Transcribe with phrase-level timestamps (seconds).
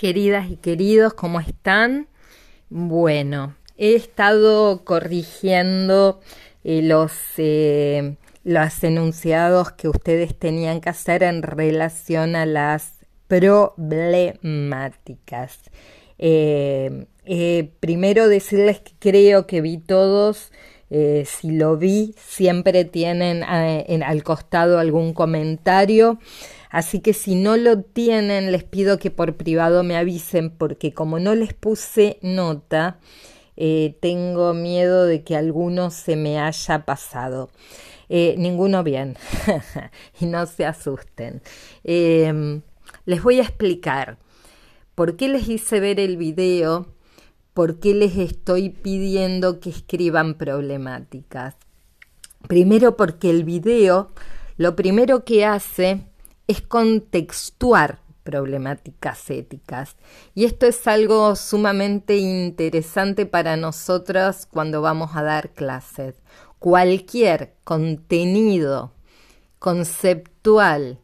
[0.00, 2.08] queridas y queridos, ¿cómo están?
[2.70, 6.20] Bueno, he estado corrigiendo
[6.64, 12.94] eh, los, eh, los enunciados que ustedes tenían que hacer en relación a las
[13.28, 15.58] problemáticas.
[16.16, 17.04] Eh,
[17.80, 20.50] primero decirles que creo que vi todos.
[20.88, 26.18] si lo vi, siempre tienen al costado algún comentario.
[26.70, 31.18] Así que si no lo tienen, les pido que por privado me avisen porque como
[31.18, 33.00] no les puse nota,
[33.56, 37.50] eh, tengo miedo de que alguno se me haya pasado.
[38.08, 39.16] Eh, ninguno bien.
[40.20, 41.42] y no se asusten.
[41.84, 42.62] Em,
[43.04, 44.18] les voy a explicar
[44.94, 46.86] por qué les hice ver el video,
[47.52, 51.56] por qué les estoy pidiendo que escriban problemáticas.
[52.48, 54.10] Primero porque el video
[54.56, 56.09] lo primero que hace
[56.50, 59.96] es contextuar problemáticas éticas.
[60.34, 66.16] Y esto es algo sumamente interesante para nosotras cuando vamos a dar clases.
[66.58, 68.92] Cualquier contenido
[69.60, 70.98] conceptual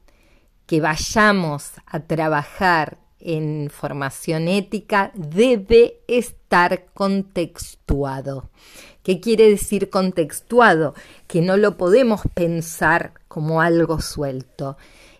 [0.66, 8.50] que vayamos a trabajar en formación ética debe estar contextuado.
[9.04, 10.94] ¿Qué quiere decir contextuado?
[11.28, 14.76] Que no lo podemos pensar como algo suelto.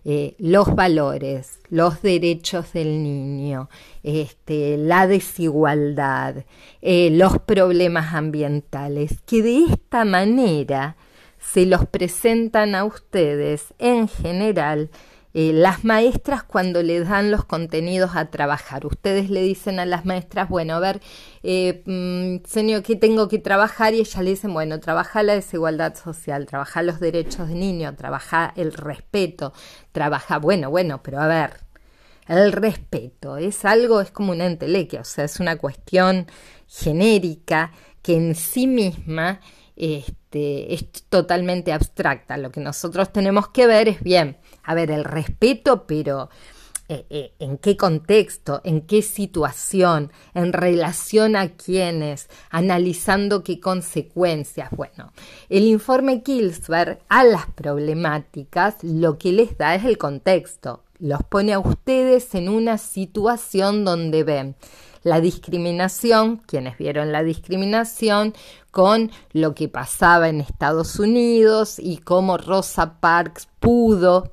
[0.08, 3.68] Eh, los valores, los derechos del niño,
[4.04, 6.44] este, la desigualdad,
[6.80, 10.94] eh, los problemas ambientales, que de esta manera
[11.40, 14.90] se los presentan a ustedes en general
[15.38, 18.86] eh, las maestras cuando les dan los contenidos a trabajar.
[18.86, 21.02] Ustedes le dicen a las maestras, bueno, a ver,
[21.42, 23.92] eh, mm, señor, ¿qué tengo que trabajar?
[23.92, 28.54] Y ellas le dicen, bueno, trabaja la desigualdad social, trabaja los derechos de niño, trabaja
[28.56, 29.52] el respeto,
[29.92, 31.60] trabaja, bueno, bueno, pero a ver,
[32.28, 36.28] el respeto es algo, es como una entelequia, o sea, es una cuestión
[36.66, 39.40] genérica que en sí misma
[39.76, 42.36] este, es totalmente abstracta.
[42.36, 46.30] Lo que nosotros tenemos que ver es bien, a ver, el respeto, pero
[46.88, 54.70] eh, eh, en qué contexto, en qué situación, en relación a quiénes, analizando qué consecuencias.
[54.70, 55.12] Bueno,
[55.48, 61.54] el informe Kilsberg a las problemáticas lo que les da es el contexto, los pone
[61.54, 64.56] a ustedes en una situación donde ven
[65.06, 68.34] la discriminación, quienes vieron la discriminación,
[68.72, 74.32] con lo que pasaba en Estados Unidos y cómo Rosa Parks pudo,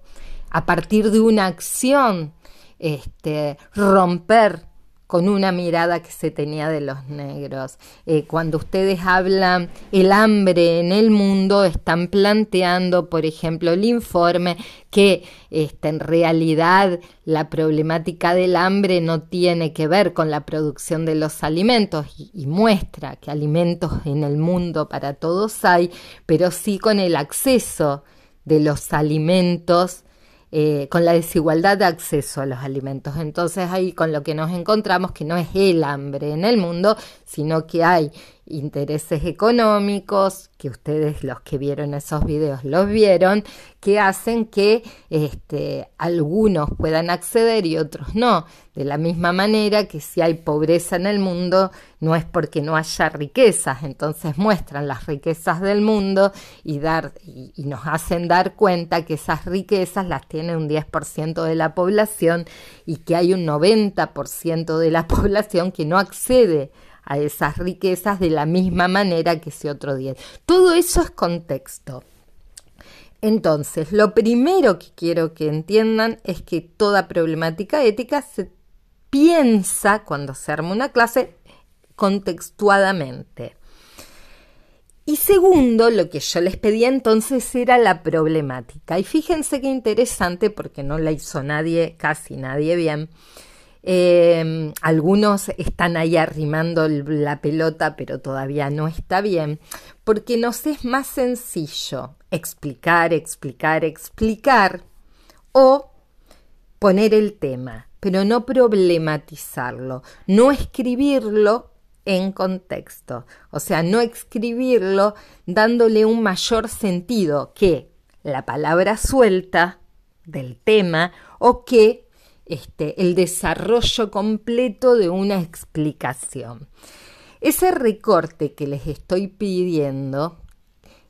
[0.50, 2.34] a partir de una acción,
[2.80, 4.66] este, romper
[5.14, 7.78] con una mirada que se tenía de los negros.
[8.08, 14.58] Eh, cuando ustedes hablan el hambre en el mundo, están planteando, por ejemplo, el informe
[14.90, 21.06] que este, en realidad la problemática del hambre no tiene que ver con la producción
[21.06, 25.92] de los alimentos y, y muestra que alimentos en el mundo para todos hay,
[26.26, 28.04] pero sí con el acceso
[28.46, 30.06] de los alimentos
[30.56, 33.16] eh, con la desigualdad de acceso a los alimentos.
[33.18, 36.96] Entonces ahí con lo que nos encontramos que no es el hambre en el mundo,
[37.26, 38.12] sino que hay
[38.58, 43.44] intereses económicos, que ustedes los que vieron esos videos los vieron,
[43.80, 48.46] que hacen que este, algunos puedan acceder y otros no.
[48.74, 52.76] De la misma manera que si hay pobreza en el mundo, no es porque no
[52.76, 56.32] haya riquezas, entonces muestran las riquezas del mundo
[56.64, 61.56] y, dar, y, nos hacen dar cuenta que esas riquezas las tiene un 10% de
[61.56, 62.46] la población
[62.86, 66.72] y que hay un 90% de la población que no accede
[67.06, 70.16] a esas riquezas de la misma manera que ese otro día.
[70.46, 72.04] Todo eso es contexto.
[73.22, 78.52] Entonces, lo primero que quiero que entiendan es que toda problemática ética se
[79.10, 81.36] piensa cuando se arma una clase
[81.96, 83.56] contextuadamente.
[85.06, 89.00] Y segundo, lo que yo les pedía entonces era la problemática.
[89.00, 93.10] Y fíjense qué interesante, porque no la hizo nadie, casi nadie bien.
[93.86, 99.60] Eh, algunos están ahí arrimando la pelota, pero todavía no está bien,
[100.06, 104.84] porque nos es más sencillo explicar, explicar, explicar
[105.52, 105.92] o
[106.80, 111.72] poner el tema, pero no problematizarlo, no escribirlo
[112.06, 115.16] en contexto, o sea, no escribirlo
[115.46, 117.90] dándole un mayor sentido que
[118.24, 119.80] la palabra suelta
[120.26, 122.03] del tema o que
[122.46, 126.68] este, el desarrollo completo de una explicación.
[127.42, 130.44] Ese recorte que les estoy pidiendo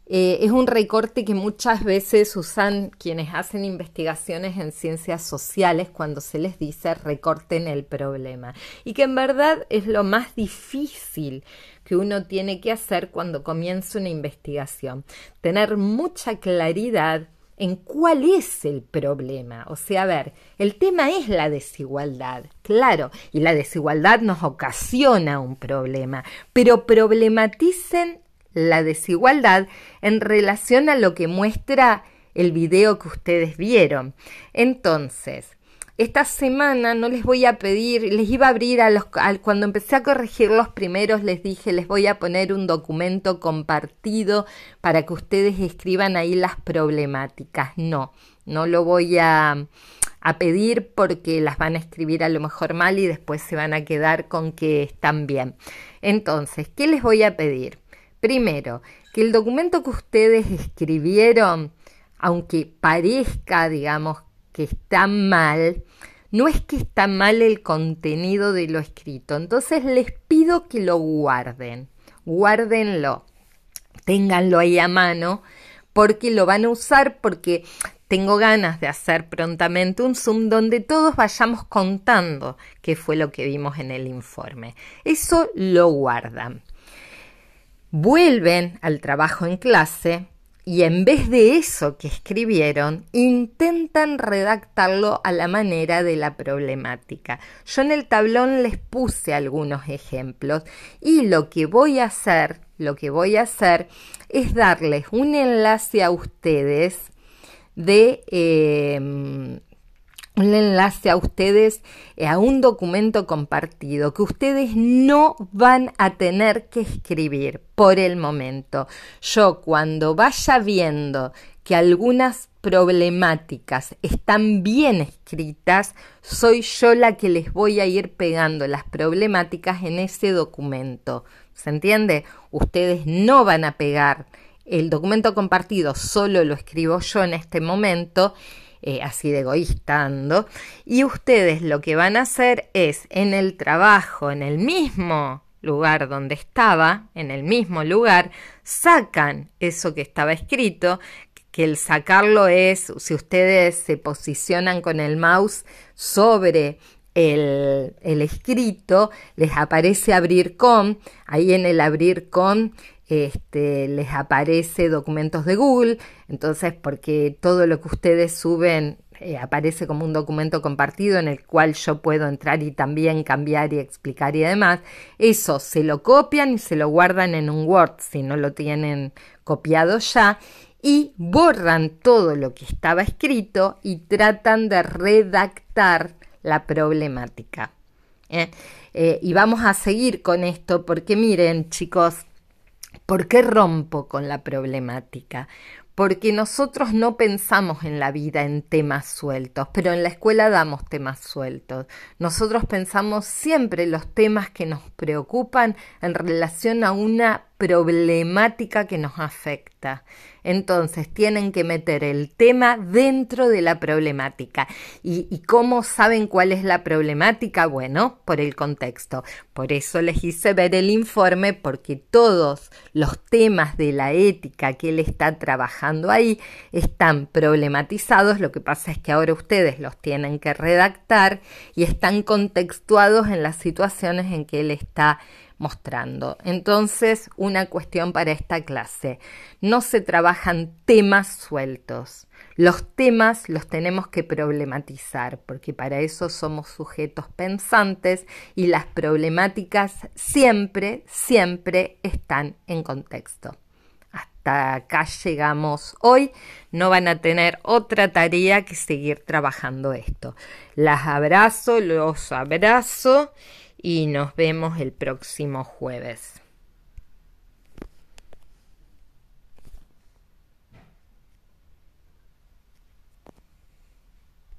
[0.06, 6.20] eh, es un recorte que muchas veces usan quienes hacen investigaciones en ciencias sociales cuando
[6.20, 8.54] se les dice recorten el problema.
[8.84, 11.46] Y que en verdad es lo más difícil
[11.86, 15.06] que uno tiene que hacer cuando comienza una investigación.
[15.40, 19.66] Tener mucha claridad en cuál es el problema.
[19.68, 25.40] O sea, a ver, el tema es la desigualdad, claro, y la desigualdad nos ocasiona
[25.40, 28.20] un problema, pero problematicen
[28.54, 29.68] la desigualdad
[30.02, 32.04] en relación a lo que muestra
[32.36, 34.14] el video que ustedes vieron.
[34.54, 35.58] Entonces,
[35.98, 39.06] esta semana no les voy a pedir, les iba a abrir a los,
[39.42, 44.48] cuando empecé a corregir los primeros, les dije, les voy a poner un documento compartido
[44.82, 47.74] para que ustedes escriban ahí las problemáticas.
[47.76, 48.12] No,
[48.46, 49.68] no lo voy a,
[50.20, 53.74] a pedir porque las van a escribir a lo mejor mal y después se van
[53.74, 55.56] a quedar con que están bien.
[56.02, 57.78] Entonces, ¿qué les voy a pedir?
[58.20, 58.82] Primero,
[59.14, 61.72] que el documento que ustedes escribieron,
[62.18, 64.24] aunque parezca, digamos,
[64.54, 65.84] que está mal,
[66.32, 69.36] no es que está mal el contenido de lo escrito.
[69.36, 71.90] Entonces les pido que lo guarden,
[72.26, 73.26] guárdenlo,
[74.06, 75.44] ténganlo ahí a mano,
[75.92, 77.64] porque lo van a usar porque
[78.08, 83.46] tengo ganas de hacer prontamente un Zoom donde todos vayamos contando qué fue lo que
[83.46, 84.76] vimos en el informe.
[85.04, 86.62] Eso lo guardan.
[87.90, 90.28] Vuelven al trabajo en clase
[90.66, 97.40] y en vez de eso que escribieron, intentan redactarlo a la manera de la problemática.
[97.66, 100.64] Yo en el tablón les puse algunos ejemplos
[101.02, 103.90] y lo que voy a hacer, lo que voy a hacer
[104.30, 107.12] es darles un enlace a ustedes
[107.76, 109.60] de eh,
[110.36, 111.82] un enlace a ustedes
[112.18, 118.16] eh, a un documento compartido que ustedes no van a tener que escribir por el
[118.16, 118.88] momento.
[119.22, 121.34] Yo cuando vaya viendo
[121.64, 128.68] que algunas problemáticas están bien escritas, soy yo la que les voy a ir pegando
[128.68, 131.26] las problemáticas en ese documento.
[131.54, 132.26] ¿Se entiende?
[132.52, 134.26] Ustedes no van a pegar
[134.66, 138.34] el documento compartido, solo lo escribo yo en este momento
[138.84, 140.12] eh, así de egoísta
[140.86, 146.10] y ustedes lo que van a hacer es en el trabajo, en el mismo lugar
[146.10, 148.32] donde estaba, en el mismo lugar,
[148.64, 151.00] sacan eso que estaba escrito,
[151.52, 156.80] que el sacarlo es, si ustedes se posicionan con el mouse sobre
[157.16, 162.74] el, escrito, les aparece abrir con, ahí en el abrir con
[163.08, 169.86] este, les aparece documentos de Google, entonces porque todo lo que ustedes suben eh, aparece
[169.88, 174.36] como un documento compartido en el cual yo puedo entrar y también cambiar y explicar
[174.36, 174.80] y demás,
[175.20, 179.14] eso se lo copian y se lo guardan en un Word si no lo tienen
[179.44, 180.40] copiado ya
[180.82, 187.72] y borran todo lo que estaba escrito y tratan de redactar la problemática.
[188.30, 188.52] ¿eh?
[188.94, 192.26] Eh, y vamos a seguir con esto porque miren chicos,
[193.06, 195.48] ¿Por qué rompo con la problemática?
[195.96, 200.86] Porque nosotros no pensamos en la vida en temas sueltos, pero en la escuela damos
[200.86, 201.86] temas sueltos.
[202.18, 209.20] Nosotros pensamos siempre los temas que nos preocupan en relación a una problemática que nos
[209.20, 210.04] afecta.
[210.44, 214.68] Entonces tienen que meter el tema dentro de la problemática.
[215.02, 217.66] ¿Y, cómo saben cuál es la problemática?
[217.66, 219.24] Bueno, por el contexto.
[219.54, 224.90] Por eso les hice ver el informe porque todos los temas de la ética que
[224.90, 226.40] él está trabajando ahí
[226.74, 228.42] están problematizados.
[228.42, 231.42] Lo que pasa es que ahora ustedes los tienen que redactar
[231.76, 235.20] y están contextuados en las situaciones en que él está
[235.58, 236.38] mostrando.
[236.44, 239.20] Entonces, una cuestión para esta clase.
[239.62, 242.28] No se trabajan temas sueltos.
[242.56, 250.08] Los temas los tenemos que problematizar, porque para eso somos sujetos pensantes y las problemáticas
[250.14, 253.58] siempre, siempre están en contexto.
[254.12, 256.32] Hasta acá llegamos hoy.
[256.72, 260.36] No van a tener otra tarea que seguir trabajando esto.
[260.76, 263.32] Las abrazo, los abrazo
[263.84, 266.43] y nos vemos el próximo jueves.